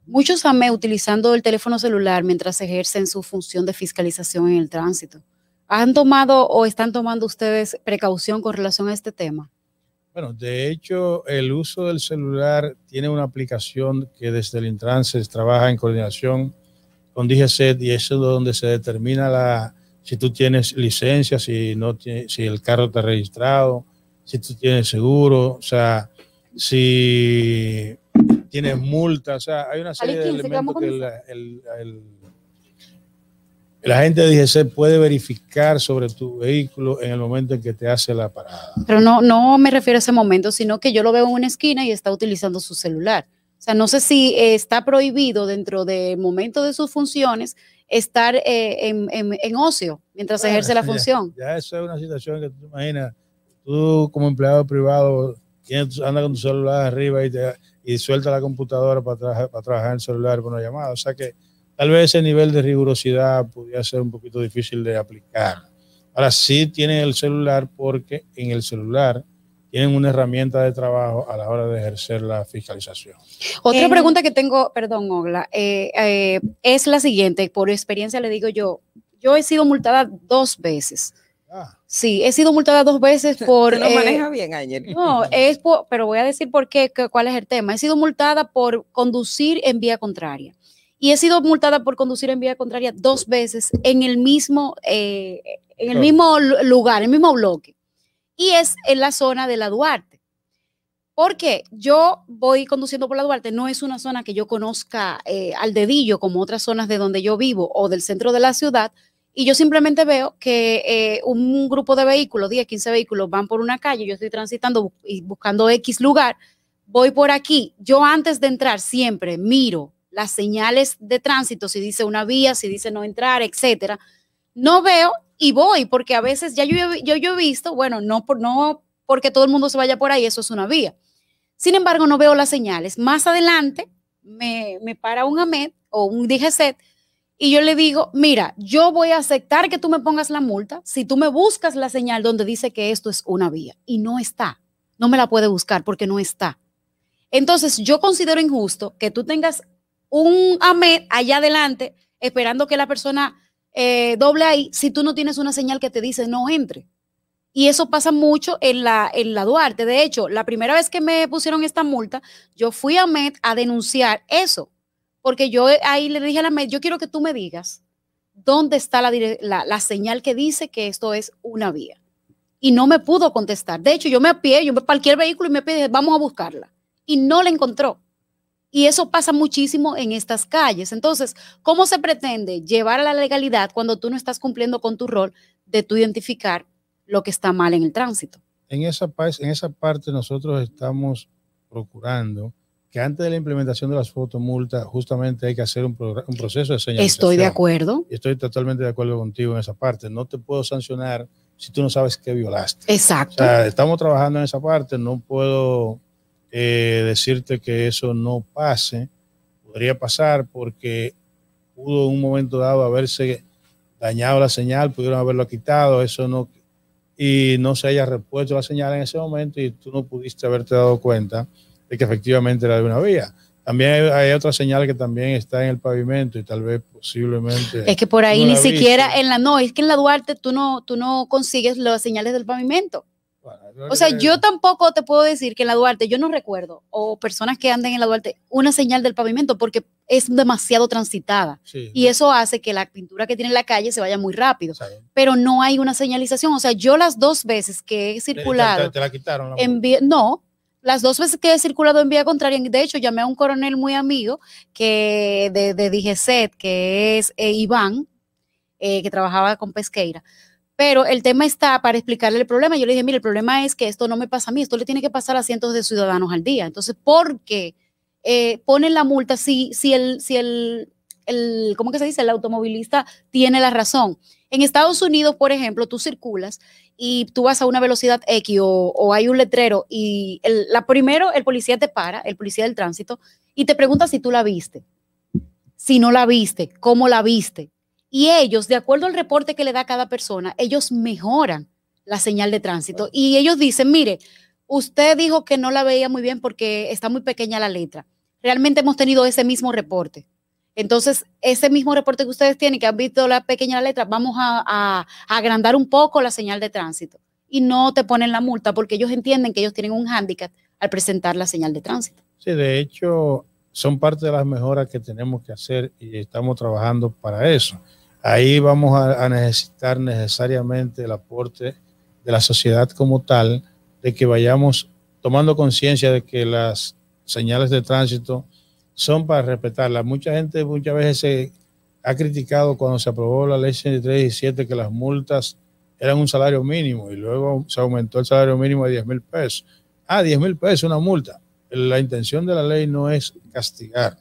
muchos 0.07 0.45
AME 0.45 0.71
utilizando 0.71 1.35
el 1.35 1.41
teléfono 1.41 1.77
celular 1.77 2.23
mientras 2.23 2.59
ejercen 2.61 3.07
su 3.07 3.23
función 3.23 3.65
de 3.65 3.73
fiscalización 3.73 4.49
en 4.49 4.57
el 4.57 4.69
tránsito. 4.69 5.21
¿Han 5.67 5.93
tomado 5.93 6.47
o 6.47 6.65
están 6.65 6.91
tomando 6.91 7.25
ustedes 7.25 7.77
precaución 7.83 8.41
con 8.41 8.53
relación 8.53 8.87
a 8.87 8.93
este 8.93 9.11
tema? 9.11 9.49
Bueno, 10.13 10.33
de 10.33 10.71
hecho, 10.71 11.27
el 11.27 11.51
uso 11.51 11.85
del 11.85 11.99
celular 11.99 12.75
tiene 12.87 13.07
una 13.09 13.23
aplicación 13.23 14.09
que 14.17 14.31
desde 14.31 14.57
el 14.57 14.65
Intranses 14.65 15.29
trabaja 15.29 15.69
en 15.69 15.77
coordinación 15.77 16.55
con 17.13 17.27
DGCET 17.27 17.79
y 17.81 17.91
eso 17.91 18.15
es 18.15 18.21
donde 18.21 18.53
se 18.53 18.67
determina 18.67 19.29
la, 19.29 19.75
si 20.01 20.17
tú 20.17 20.31
tienes 20.31 20.73
licencia, 20.73 21.37
si, 21.37 21.75
no 21.75 21.97
si 21.99 22.43
el 22.43 22.61
carro 22.61 22.85
está 22.85 23.01
registrado, 23.01 23.85
si 24.23 24.39
tú 24.39 24.55
tienes 24.55 24.87
seguro, 24.87 25.57
o 25.59 25.61
sea, 25.61 26.09
si 26.55 27.95
tienes 28.61 28.77
multa, 28.77 29.35
o 29.35 29.39
sea, 29.39 29.67
hay 29.71 29.81
una 29.81 29.93
serie 29.93 30.17
de 30.17 30.29
elementos 30.29 30.75
que 30.79 30.87
el, 30.87 31.03
el, 31.27 31.61
el, 31.79 32.01
el, 33.81 33.91
agente 33.91 34.21
de 34.21 34.35
DGC 34.35 34.73
puede 34.73 34.97
verificar 34.97 35.79
sobre 35.79 36.09
tu 36.09 36.39
vehículo 36.39 37.01
en 37.01 37.11
el 37.11 37.19
momento 37.19 37.53
en 37.53 37.61
que 37.61 37.73
te 37.73 37.87
hace 37.87 38.13
la 38.13 38.29
parada. 38.29 38.71
Pero 38.85 39.01
no, 39.01 39.21
no 39.21 39.57
me 39.57 39.71
refiero 39.71 39.97
a 39.97 39.99
ese 39.99 40.11
momento, 40.11 40.51
sino 40.51 40.79
que 40.79 40.93
yo 40.93 41.03
lo 41.03 41.11
veo 41.11 41.25
en 41.25 41.33
una 41.33 41.47
esquina 41.47 41.85
y 41.85 41.91
está 41.91 42.11
utilizando 42.11 42.59
su 42.59 42.75
celular. 42.75 43.27
O 43.57 43.61
sea, 43.61 43.73
no 43.73 43.87
sé 43.87 44.01
si 44.01 44.35
está 44.37 44.85
prohibido 44.85 45.47
dentro 45.47 45.85
del 45.85 46.17
momento 46.17 46.63
de 46.63 46.73
sus 46.73 46.91
funciones 46.91 47.55
estar 47.87 48.35
eh, 48.35 48.89
en, 48.89 49.07
en, 49.11 49.37
en, 49.41 49.55
ocio 49.55 50.01
mientras 50.13 50.41
bueno, 50.41 50.53
ejerce 50.53 50.73
la 50.73 50.81
ya, 50.81 50.85
función. 50.85 51.33
Ya, 51.37 51.57
eso 51.57 51.77
es 51.77 51.83
una 51.83 51.97
situación 51.97 52.41
que 52.41 52.49
tú 52.49 52.65
imaginas 52.65 53.13
tú 53.67 54.09
como 54.13 54.27
empleado 54.29 54.65
privado 54.65 55.35
tienes, 55.63 55.99
anda 55.99 56.21
con 56.21 56.33
tu 56.33 56.39
celular 56.39 56.85
arriba 56.85 57.25
y, 57.25 57.29
te, 57.29 57.53
y 57.87 57.97
suelta 57.97 58.29
la 58.29 58.41
computadora 58.41 59.01
para, 59.01 59.17
tra 59.17 59.47
para 59.47 59.61
trabajar 59.61 59.87
en 59.87 59.93
el 59.93 59.99
celular 60.01 60.41
con 60.41 60.53
una 60.53 60.61
llamada. 60.61 60.91
O 60.91 60.97
sea 60.97 61.15
que 61.15 61.35
tal 61.73 61.89
vez 61.89 62.03
ese 62.03 62.21
nivel 62.21 62.51
de 62.51 62.61
rigurosidad 62.61 63.49
podría 63.49 63.81
ser 63.81 64.01
un 64.01 64.11
poquito 64.11 64.41
difícil 64.41 64.83
de 64.83 64.97
aplicar. 64.97 65.59
Ahora 66.13 66.29
sí 66.29 66.67
tienen 66.67 66.97
el 66.97 67.13
celular 67.13 67.69
porque 67.73 68.25
en 68.35 68.51
el 68.51 68.61
celular 68.61 69.23
tienen 69.71 69.95
una 69.95 70.09
herramienta 70.09 70.63
de 70.63 70.73
trabajo 70.73 71.31
a 71.31 71.37
la 71.37 71.49
hora 71.49 71.65
de 71.67 71.79
ejercer 71.79 72.21
la 72.21 72.43
fiscalización. 72.43 73.15
Otra 73.63 73.85
eh, 73.85 73.89
pregunta 73.89 74.21
que 74.21 74.31
tengo, 74.31 74.73
perdón, 74.73 75.09
Ogla, 75.09 75.47
eh, 75.53 75.89
eh, 75.97 76.41
es 76.63 76.87
la 76.87 76.99
siguiente. 76.99 77.49
Por 77.49 77.69
experiencia 77.69 78.19
le 78.19 78.27
digo 78.29 78.49
yo, 78.49 78.81
yo 79.21 79.37
he 79.37 79.43
sido 79.43 79.63
multada 79.63 80.09
dos 80.27 80.57
veces 80.57 81.13
Ah. 81.49 81.76
Sí, 81.89 82.21
he 82.23 82.33
sido 82.33 82.51
multada 82.51 82.83
dos 82.83 82.99
veces 82.99 83.37
por. 83.45 83.79
no 83.79 83.85
eh, 83.85 83.95
maneja 83.95 84.29
bien 84.29 84.53
ayer. 84.53 84.83
No, 84.93 85.23
es 85.31 85.57
por, 85.57 85.87
pero 85.89 86.05
voy 86.05 86.19
a 86.19 86.23
decir 86.23 86.51
por 86.51 86.67
qué, 86.67 86.91
cuál 87.09 87.27
es 87.27 87.35
el 87.35 87.47
tema. 87.47 87.73
He 87.73 87.77
sido 87.77 87.95
multada 87.95 88.51
por 88.51 88.85
conducir 88.91 89.61
en 89.63 89.79
vía 89.79 89.97
contraria. 89.97 90.53
Y 90.99 91.11
he 91.11 91.17
sido 91.17 91.41
multada 91.41 91.83
por 91.83 91.95
conducir 91.95 92.29
en 92.29 92.39
vía 92.39 92.55
contraria 92.55 92.91
dos 92.93 93.27
veces 93.27 93.69
en 93.83 94.03
el 94.03 94.17
mismo, 94.17 94.75
eh, 94.83 95.41
en 95.77 95.91
el 95.91 95.99
mismo 95.99 96.39
lugar, 96.39 97.03
en 97.03 97.05
el 97.05 97.11
mismo 97.11 97.33
bloque. 97.33 97.75
Y 98.35 98.49
es 98.49 98.75
en 98.87 98.99
la 98.99 99.11
zona 99.11 99.47
de 99.47 99.57
la 99.57 99.69
Duarte. 99.69 100.19
Porque 101.13 101.63
yo 101.71 102.23
voy 102.27 102.65
conduciendo 102.65 103.07
por 103.07 103.17
la 103.17 103.23
Duarte, 103.23 103.51
no 103.51 103.67
es 103.67 103.81
una 103.81 103.97
zona 103.97 104.23
que 104.23 104.33
yo 104.33 104.47
conozca 104.47 105.19
eh, 105.25 105.53
al 105.59 105.73
dedillo 105.73 106.19
como 106.19 106.41
otras 106.41 106.63
zonas 106.63 106.87
de 106.87 106.97
donde 106.97 107.21
yo 107.21 107.37
vivo 107.37 107.71
o 107.73 107.89
del 107.89 108.01
centro 108.01 108.31
de 108.31 108.39
la 108.39 108.53
ciudad, 108.53 108.91
y 109.39 109.45
yo 109.45 109.53
simplemente 109.53 110.03
veo 110.03 110.35
que 110.39 110.81
eh, 110.83 111.21
un 111.23 111.69
grupo 111.69 111.95
de 111.95 112.05
vehículos, 112.05 112.49
10, 112.49 112.65
15 112.65 112.89
vehículos, 112.89 113.29
van 113.29 113.47
por 113.47 113.61
una 113.61 113.77
calle, 113.77 114.03
yo 114.07 114.15
estoy 114.15 114.31
transitando 114.31 114.91
y 115.03 115.21
buscando 115.21 115.69
X 115.69 116.01
lugar, 116.01 116.37
voy 116.87 117.11
por 117.11 117.29
aquí. 117.29 117.75
Yo 117.77 118.03
antes 118.03 118.39
de 118.39 118.47
entrar 118.47 118.79
siempre 118.79 119.37
miro 119.37 119.93
las 120.09 120.31
señales 120.31 120.97
de 120.99 121.19
tránsito, 121.19 121.69
si 121.69 121.79
dice 121.79 122.03
una 122.03 122.25
vía, 122.25 122.55
si 122.55 122.67
dice 122.67 122.89
no 122.89 123.03
entrar, 123.03 123.43
etcétera. 123.43 123.99
No 124.55 124.81
veo 124.81 125.11
y 125.37 125.51
voy, 125.51 125.85
porque 125.85 126.15
a 126.15 126.21
veces 126.21 126.55
ya 126.55 126.63
yo, 126.63 126.75
yo, 127.03 127.15
yo 127.15 127.33
he 127.33 127.37
visto, 127.37 127.75
bueno, 127.75 128.01
no, 128.01 128.25
por, 128.25 128.41
no 128.41 128.81
porque 129.05 129.29
todo 129.29 129.43
el 129.43 129.51
mundo 129.51 129.69
se 129.69 129.77
vaya 129.77 129.99
por 129.99 130.11
ahí, 130.11 130.25
eso 130.25 130.41
es 130.41 130.49
una 130.49 130.65
vía. 130.65 130.95
Sin 131.57 131.75
embargo, 131.75 132.07
no 132.07 132.17
veo 132.17 132.33
las 132.33 132.49
señales. 132.49 132.97
Más 132.97 133.27
adelante 133.27 133.87
me, 134.23 134.79
me 134.81 134.95
para 134.95 135.25
un 135.25 135.37
AMED 135.37 135.73
o 135.89 136.05
un 136.05 136.27
DGCET 136.27 136.75
y 137.39 137.51
yo 137.51 137.61
le 137.61 137.75
digo, 137.75 138.09
mira, 138.13 138.55
yo 138.57 138.91
voy 138.91 139.11
a 139.11 139.17
aceptar 139.17 139.69
que 139.69 139.77
tú 139.77 139.89
me 139.89 139.99
pongas 139.99 140.31
la 140.31 140.41
multa 140.41 140.81
si 140.83 141.05
tú 141.05 141.17
me 141.17 141.27
buscas 141.27 141.75
la 141.75 141.89
señal 141.89 142.23
donde 142.23 142.45
dice 142.45 142.71
que 142.71 142.91
esto 142.91 143.11
es 143.11 143.21
una 143.25 143.51
vía. 143.51 143.75
Y 143.85 143.99
no 143.99 144.17
está. 144.17 144.59
No 144.97 145.07
me 145.07 145.17
la 145.17 145.29
puede 145.29 145.45
buscar 145.45 145.83
porque 145.83 146.07
no 146.07 146.17
está. 146.17 146.57
Entonces, 147.29 147.77
yo 147.77 147.99
considero 147.99 148.41
injusto 148.41 148.95
que 148.97 149.11
tú 149.11 149.23
tengas 149.23 149.61
un 150.09 150.57
AMED 150.61 151.03
allá 151.09 151.37
adelante 151.37 151.93
esperando 152.19 152.65
que 152.65 152.77
la 152.77 152.87
persona 152.87 153.39
eh, 153.73 154.15
doble 154.17 154.43
ahí 154.43 154.71
si 154.73 154.89
tú 154.89 155.03
no 155.03 155.13
tienes 155.13 155.37
una 155.37 155.53
señal 155.53 155.79
que 155.79 155.91
te 155.91 156.01
dice 156.01 156.27
no 156.27 156.49
entre. 156.49 156.87
Y 157.53 157.67
eso 157.67 157.91
pasa 157.91 158.11
mucho 158.11 158.57
en 158.61 158.83
la, 158.83 159.11
en 159.13 159.35
la 159.35 159.45
Duarte. 159.45 159.85
De 159.85 160.01
hecho, 160.01 160.27
la 160.27 160.45
primera 160.45 160.73
vez 160.73 160.89
que 160.89 161.01
me 161.01 161.27
pusieron 161.27 161.63
esta 161.63 161.83
multa, 161.83 162.23
yo 162.55 162.71
fui 162.71 162.97
a 162.97 163.05
MED 163.05 163.33
a 163.43 163.53
denunciar 163.53 164.23
eso 164.27 164.71
porque 165.27 165.49
yo 165.49 165.67
ahí 165.83 166.07
le 166.07 166.21
dije 166.21 166.39
a 166.39 166.41
la 166.41 166.51
MED, 166.51 166.69
yo 166.69 166.79
quiero 166.79 166.97
que 166.97 167.05
tú 167.05 167.19
me 167.19 167.33
digas 167.33 167.83
dónde 168.33 168.77
está 168.77 169.01
la, 169.01 169.11
la, 169.41 169.65
la, 169.65 169.79
señal 169.81 170.21
que 170.21 170.33
dice 170.33 170.69
que 170.69 170.87
esto 170.87 171.13
es 171.13 171.33
una 171.41 171.69
vía. 171.69 171.99
Y 172.61 172.71
no 172.71 172.87
me 172.87 172.99
pudo 172.99 173.33
contestar. 173.33 173.81
De 173.81 173.91
hecho, 173.91 174.07
yo 174.07 174.21
me 174.21 174.29
apié, 174.29 174.63
yo 174.63 174.71
me 174.71 175.15
vehículo 175.17 175.49
y 175.49 175.51
me 175.51 175.61
pide, 175.61 175.89
vamos 175.89 176.15
a 176.15 176.17
buscarla. 176.17 176.73
Y 177.05 177.17
no 177.17 177.43
la 177.43 177.49
encontró. 177.49 177.99
Y 178.71 178.85
eso 178.85 179.09
pasa 179.09 179.33
muchísimo 179.33 179.97
en 179.97 180.13
estas 180.13 180.45
calles. 180.45 180.93
Entonces, 180.93 181.35
¿cómo 181.61 181.87
se 181.87 181.99
pretende 181.99 182.61
llevar 182.61 183.01
a 183.01 183.03
la 183.03 183.13
legalidad 183.13 183.71
cuando 183.73 183.99
tú 183.99 184.09
no 184.09 184.15
estás 184.15 184.39
cumpliendo 184.39 184.79
con 184.79 184.95
tu 184.95 185.07
rol 185.07 185.33
de 185.65 185.83
tú 185.83 185.97
identificar 185.97 186.65
lo 187.05 187.21
que 187.21 187.31
está 187.31 187.51
mal 187.51 187.73
en 187.73 187.83
el 187.83 187.91
tránsito? 187.91 188.39
En 188.69 188.83
esa, 188.83 189.11
en 189.39 189.49
esa 189.49 189.67
parte 189.67 190.09
nosotros 190.09 190.63
estamos 190.63 191.27
procurando 191.67 192.53
que 192.91 192.99
antes 192.99 193.23
de 193.23 193.29
la 193.29 193.35
implementación 193.35 193.89
de 193.89 193.97
las 193.97 194.11
fotomultas, 194.11 194.85
justamente 194.85 195.47
hay 195.47 195.55
que 195.55 195.61
hacer 195.61 195.83
un, 195.85 195.95
un, 195.99 196.37
proceso 196.37 196.73
de 196.73 196.79
señalización. 196.79 197.05
Estoy 197.05 197.37
de 197.37 197.45
acuerdo. 197.45 198.05
Estoy 198.09 198.35
totalmente 198.37 198.83
de 198.83 198.89
acuerdo 198.89 199.17
contigo 199.17 199.53
en 199.53 199.59
esa 199.59 199.73
parte. 199.73 200.09
No 200.09 200.25
te 200.25 200.37
puedo 200.37 200.63
sancionar 200.63 201.27
si 201.57 201.71
tú 201.71 201.81
no 201.81 201.89
sabes 201.89 202.17
qué 202.17 202.33
violaste. 202.33 202.91
Exacto. 202.91 203.43
O 203.43 203.45
sea, 203.45 203.65
estamos 203.65 203.97
trabajando 203.97 204.39
en 204.39 204.45
esa 204.45 204.59
parte. 204.59 204.97
No 204.97 205.19
puedo 205.19 205.99
eh, 206.51 207.03
decirte 207.05 207.59
que 207.59 207.87
eso 207.87 208.13
no 208.13 208.45
pase. 208.53 209.09
Podría 209.65 209.97
pasar 209.97 210.47
porque 210.47 211.13
pudo 211.75 212.07
en 212.07 212.15
un 212.15 212.21
momento 212.21 212.57
dado 212.57 212.83
haberse 212.83 213.43
dañado 213.99 214.39
la 214.39 214.49
señal, 214.49 214.91
pudieron 214.91 215.19
haberlo 215.19 215.47
quitado, 215.47 216.01
eso 216.01 216.27
no, 216.27 216.47
y 217.17 217.57
no 217.59 217.75
se 217.75 217.87
haya 217.87 218.05
repuesto 218.05 218.53
la 218.53 218.63
señal 218.63 218.93
en 218.93 219.01
ese 219.01 219.17
momento 219.17 219.59
y 219.59 219.71
tú 219.71 219.91
no 219.91 220.03
pudiste 220.03 220.45
haberte 220.45 220.75
dado 220.75 220.99
cuenta 220.99 221.47
de 221.89 221.97
que 221.97 222.03
efectivamente 222.03 222.65
era 222.65 222.77
de 222.77 222.83
una 222.83 222.99
vía. 222.99 223.33
También 223.63 223.91
hay, 223.91 224.01
hay, 224.01 224.31
otra 224.31 224.53
señal 224.53 224.87
que 224.87 224.93
también 224.93 225.31
está 225.31 225.61
en 225.63 225.71
el 225.71 225.77
pavimento 225.77 226.39
y 226.39 226.43
tal 226.43 226.63
vez 226.63 226.81
posiblemente. 226.93 227.83
Es 227.85 227.97
que 227.97 228.07
por 228.07 228.23
ahí 228.23 228.45
no 228.45 228.51
ni 228.51 228.55
siquiera 228.55 229.19
en 229.19 229.27
la 229.27 229.39
no, 229.39 229.59
es 229.59 229.73
que 229.73 229.81
en 229.81 229.89
la 229.89 229.97
Duarte 229.97 230.35
tú 230.35 230.53
no, 230.53 230.83
tú 230.85 230.95
no 230.95 231.27
consigues 231.27 231.77
las 231.77 232.01
señales 232.01 232.31
del 232.31 232.45
pavimento. 232.45 233.05
Bueno, 233.43 233.61
o 233.89 233.95
sea, 233.95 234.09
yo 234.09 234.39
tampoco 234.39 234.91
te 234.91 235.03
puedo 235.03 235.21
decir 235.21 235.53
que 235.53 235.63
en 235.63 235.67
la 235.67 235.75
Duarte, 235.75 236.07
yo 236.07 236.17
no 236.17 236.29
recuerdo, 236.29 236.83
o 236.89 237.17
personas 237.17 237.57
que 237.57 237.71
anden 237.71 237.93
en 237.93 237.99
la 237.99 238.05
Duarte, 238.05 238.37
una 238.49 238.71
señal 238.71 239.03
del 239.03 239.15
pavimento 239.15 239.57
porque 239.57 239.85
es 240.07 240.33
demasiado 240.33 240.87
transitada. 240.87 241.59
Sí, 241.63 241.91
y 241.93 242.07
eso 242.07 242.31
hace 242.31 242.61
que 242.61 242.73
la 242.73 242.85
pintura 242.85 243.27
que 243.27 243.35
tiene 243.35 243.49
en 243.49 243.53
la 243.53 243.63
calle 243.63 243.91
se 243.91 244.01
vaya 244.01 244.17
muy 244.17 244.33
rápido. 244.33 244.73
Sí. 244.73 244.83
Pero 245.13 245.35
no 245.35 245.61
hay 245.61 245.79
una 245.79 245.93
señalización. 245.93 246.53
O 246.53 246.59
sea, 246.59 246.71
yo 246.71 246.97
las 246.97 247.19
dos 247.19 247.43
veces 247.45 247.81
que 247.81 248.15
he 248.15 248.21
circulado. 248.21 248.83
¿Te, 248.83 248.87
te, 248.87 248.93
te 248.93 248.99
la 248.99 249.09
quitaron? 249.09 249.49
La 249.51 249.55
en, 249.57 249.81
no, 250.01 250.43
las 250.87 251.01
dos 251.01 251.19
veces 251.19 251.37
que 251.37 251.53
he 251.53 251.59
circulado 251.59 251.99
en 251.99 252.07
vía 252.07 252.23
contraria, 252.23 252.57
de 252.61 252.81
hecho 252.81 252.97
llamé 252.97 253.21
a 253.21 253.25
un 253.25 253.35
coronel 253.35 253.75
muy 253.75 253.93
amigo 253.93 254.39
que 254.73 255.51
de, 255.53 255.73
de 255.73 256.49
que 256.57 257.17
es 257.17 257.33
eh, 257.35 257.51
Iván, 257.51 258.07
eh, 258.79 259.03
que 259.03 259.11
trabajaba 259.11 259.57
con 259.57 259.73
Pesqueira. 259.73 260.23
Pero 260.77 261.05
el 261.05 261.23
tema 261.23 261.45
está 261.45 261.81
para 261.81 261.97
explicarle 261.97 262.39
el 262.39 262.47
problema. 262.47 262.77
Yo 262.77 262.85
le 262.85 262.93
dije, 262.93 263.03
mire, 263.03 263.17
el 263.17 263.21
problema 263.21 263.65
es 263.65 263.75
que 263.75 263.89
esto 263.89 264.07
no 264.07 264.15
me 264.15 264.29
pasa 264.29 264.49
a 264.49 264.53
mí, 264.53 264.61
esto 264.61 264.77
le 264.77 264.85
tiene 264.85 265.01
que 265.01 265.09
pasar 265.09 265.35
a 265.35 265.43
cientos 265.43 265.73
de 265.73 265.83
ciudadanos 265.83 266.31
al 266.31 266.45
día. 266.45 266.65
Entonces, 266.65 266.95
¿por 267.03 267.41
qué 267.41 267.75
eh, 268.23 268.59
ponen 268.63 268.93
la 268.93 269.03
multa 269.03 269.35
si, 269.35 269.73
si, 269.73 269.93
el, 269.93 270.21
si 270.21 270.37
el, 270.37 270.93
el, 271.25 271.73
¿cómo 271.75 271.91
que 271.91 271.99
se 271.99 272.05
dice? 272.05 272.21
El 272.21 272.29
automovilista 272.29 273.05
tiene 273.29 273.59
la 273.59 273.71
razón. 273.71 274.19
En 274.49 274.61
Estados 274.61 275.01
Unidos, 275.01 275.35
por 275.35 275.51
ejemplo, 275.51 275.87
tú 275.87 275.99
circulas 275.99 276.59
y 276.95 277.25
tú 277.33 277.43
vas 277.43 277.61
a 277.61 277.65
una 277.65 277.79
velocidad 277.79 278.21
X 278.27 278.59
o, 278.61 279.13
hay 279.13 279.27
un 279.27 279.37
letrero 279.37 279.85
y 279.89 280.39
el, 280.43 280.67
la 280.69 280.85
primero 280.85 281.33
el 281.33 281.43
policía 281.43 281.77
te 281.77 281.87
para, 281.87 282.19
el 282.21 282.37
policía 282.37 282.63
del 282.63 282.75
tránsito, 282.75 283.19
y 283.55 283.65
te 283.65 283.75
pregunta 283.75 284.07
si 284.07 284.19
tú 284.19 284.31
la 284.31 284.43
viste. 284.43 284.85
Si 285.75 285.99
no 285.99 286.11
la 286.11 286.25
viste, 286.25 286.69
cómo 286.79 287.07
la 287.07 287.21
viste. 287.21 287.71
Y 288.09 288.29
ellos, 288.29 288.67
de 288.67 288.75
acuerdo 288.75 289.05
al 289.05 289.13
reporte 289.13 289.55
que 289.55 289.63
le 289.63 289.73
da 289.73 289.85
cada 289.85 290.09
persona, 290.09 290.55
ellos 290.57 290.91
mejoran 290.91 291.67
la 292.05 292.19
señal 292.19 292.51
de 292.51 292.59
tránsito. 292.59 293.09
Y 293.11 293.37
ellos 293.37 293.59
dicen, 293.59 293.91
mire, 293.91 294.19
usted 294.65 295.17
dijo 295.17 295.43
que 295.43 295.57
no 295.57 295.71
la 295.71 295.83
veía 295.83 296.07
muy 296.07 296.21
bien 296.21 296.39
porque 296.39 296.91
está 296.91 297.09
muy 297.09 297.21
pequeña 297.21 297.59
la 297.59 297.69
letra. 297.69 298.05
Realmente 298.41 298.81
hemos 298.81 298.95
tenido 298.95 299.25
ese 299.25 299.43
mismo 299.43 299.71
reporte. 299.71 300.25
Entonces, 300.77 301.25
ese 301.41 301.71
mismo 301.71 301.95
reporte 301.95 302.23
que 302.23 302.29
ustedes 302.29 302.55
tienen, 302.55 302.79
que 302.79 302.85
han 302.85 302.95
visto 302.95 303.27
la 303.27 303.43
pequeña 303.43 303.81
letra, 303.81 304.05
vamos 304.05 304.35
a, 304.37 305.07
agrandar 305.27 305.75
un 305.75 305.89
poco 305.89 306.21
la 306.21 306.29
señal 306.29 306.59
de 306.59 306.69
tránsito. 306.69 307.17
Y 307.49 307.61
no 307.61 307.95
te 307.95 308.03
ponen 308.03 308.31
la 308.31 308.41
multa 308.41 308.75
porque 308.75 308.93
ellos 308.93 309.09
entienden 309.09 309.53
que 309.53 309.61
ellos 309.61 309.73
tienen 309.73 309.91
un 309.91 310.05
hándicap 310.05 310.51
al 310.79 310.89
presentar 310.91 311.35
la 311.35 311.47
señal 311.47 311.73
de 311.73 311.81
tránsito. 311.81 312.21
Sí, 312.37 312.51
de 312.51 312.77
hecho, 312.77 313.47
son 313.71 313.97
parte 313.97 314.27
de 314.27 314.31
las 314.31 314.45
mejoras 314.45 314.87
que 314.87 314.99
tenemos 314.99 315.41
que 315.41 315.51
hacer 315.51 315.91
y 315.99 316.19
estamos 316.19 316.55
trabajando 316.55 317.09
para 317.09 317.51
eso. 317.51 317.81
Ahí 318.21 318.59
vamos 318.59 318.99
a 318.99 319.27
necesitar 319.29 319.99
necesariamente 319.99 321.03
el 321.03 321.11
aporte 321.11 321.73
de 322.23 322.31
la 322.31 322.39
sociedad 322.39 322.87
como 322.91 323.23
tal, 323.23 323.63
de 324.03 324.13
que 324.13 324.27
vayamos 324.27 324.91
tomando 325.21 325.55
conciencia 325.55 326.11
de 326.11 326.23
que 326.23 326.45
las 326.45 326.95
señales 327.25 327.71
de 327.71 327.81
tránsito 327.81 328.45
son 328.97 329.27
para 329.27 329.43
respetarla. 329.43 330.01
Mucha 330.01 330.33
gente 330.33 330.65
muchas 330.65 330.95
veces 330.95 331.19
se 331.19 331.51
ha 332.01 332.15
criticado 332.15 332.75
cuando 332.75 332.97
se 332.97 333.09
aprobó 333.09 333.45
la 333.45 333.55
ley 333.55 333.71
6317 333.71 334.67
que 334.67 334.73
las 334.73 334.91
multas 334.91 335.55
eran 335.99 336.17
un 336.17 336.27
salario 336.27 336.63
mínimo 336.63 337.11
y 337.11 337.15
luego 337.15 337.63
se 337.67 337.79
aumentó 337.79 338.17
el 338.17 338.25
salario 338.25 338.57
mínimo 338.57 338.85
a 338.85 338.87
10 338.87 339.05
mil 339.05 339.21
pesos. 339.21 339.65
Ah, 340.07 340.23
10 340.23 340.39
mil 340.39 340.57
pesos, 340.57 340.83
una 340.83 340.97
multa. 340.97 341.39
La 341.69 341.99
intención 341.99 342.45
de 342.47 342.55
la 342.55 342.63
ley 342.63 342.87
no 342.87 343.11
es 343.11 343.33
castigar. 343.51 344.17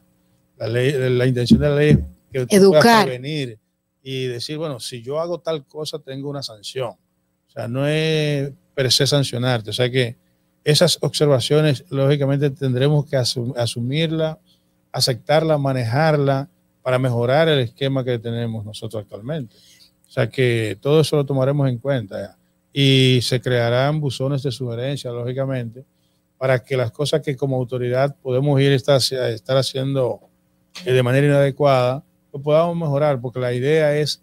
La, 0.58 0.68
ley, 0.68 0.92
la 0.92 1.26
intención 1.26 1.58
de 1.58 1.68
la 1.70 1.76
ley 1.76 1.98
es 2.32 2.46
que 2.46 2.56
Educar. 2.56 3.06
prevenir 3.06 3.58
y 4.02 4.26
decir, 4.26 4.58
bueno, 4.58 4.78
si 4.78 5.00
yo 5.00 5.18
hago 5.20 5.40
tal 5.40 5.64
cosa, 5.64 5.98
tengo 5.98 6.28
una 6.28 6.42
sanción. 6.42 6.90
O 6.90 7.50
sea, 7.50 7.66
no 7.66 7.86
es 7.86 8.52
per 8.74 8.92
se 8.92 9.06
sancionarte. 9.06 9.70
O 9.70 9.72
sea 9.72 9.90
que 9.90 10.16
esas 10.64 10.98
observaciones, 11.00 11.86
lógicamente, 11.88 12.50
tendremos 12.50 13.06
que 13.06 13.16
asumirla 13.16 14.38
aceptarla, 14.96 15.58
manejarla 15.58 16.48
para 16.82 16.98
mejorar 16.98 17.48
el 17.48 17.58
esquema 17.60 18.02
que 18.02 18.18
tenemos 18.18 18.64
nosotros 18.64 19.02
actualmente. 19.02 19.54
O 19.56 20.10
sea 20.10 20.28
que 20.30 20.78
todo 20.80 21.00
eso 21.00 21.16
lo 21.16 21.26
tomaremos 21.26 21.68
en 21.68 21.78
cuenta 21.78 22.38
y 22.72 23.20
se 23.22 23.40
crearán 23.40 24.00
buzones 24.00 24.42
de 24.42 24.50
sugerencia, 24.50 25.10
lógicamente, 25.10 25.84
para 26.38 26.62
que 26.62 26.76
las 26.76 26.90
cosas 26.92 27.20
que 27.20 27.36
como 27.36 27.56
autoridad 27.56 28.16
podemos 28.22 28.58
ir 28.60 28.72
a 28.72 29.28
estar 29.28 29.56
haciendo 29.56 30.20
eh, 30.84 30.92
de 30.92 31.02
manera 31.02 31.26
inadecuada, 31.26 32.02
lo 32.32 32.40
podamos 32.40 32.76
mejorar, 32.76 33.20
porque 33.20 33.40
la 33.40 33.52
idea 33.52 33.94
es 33.96 34.22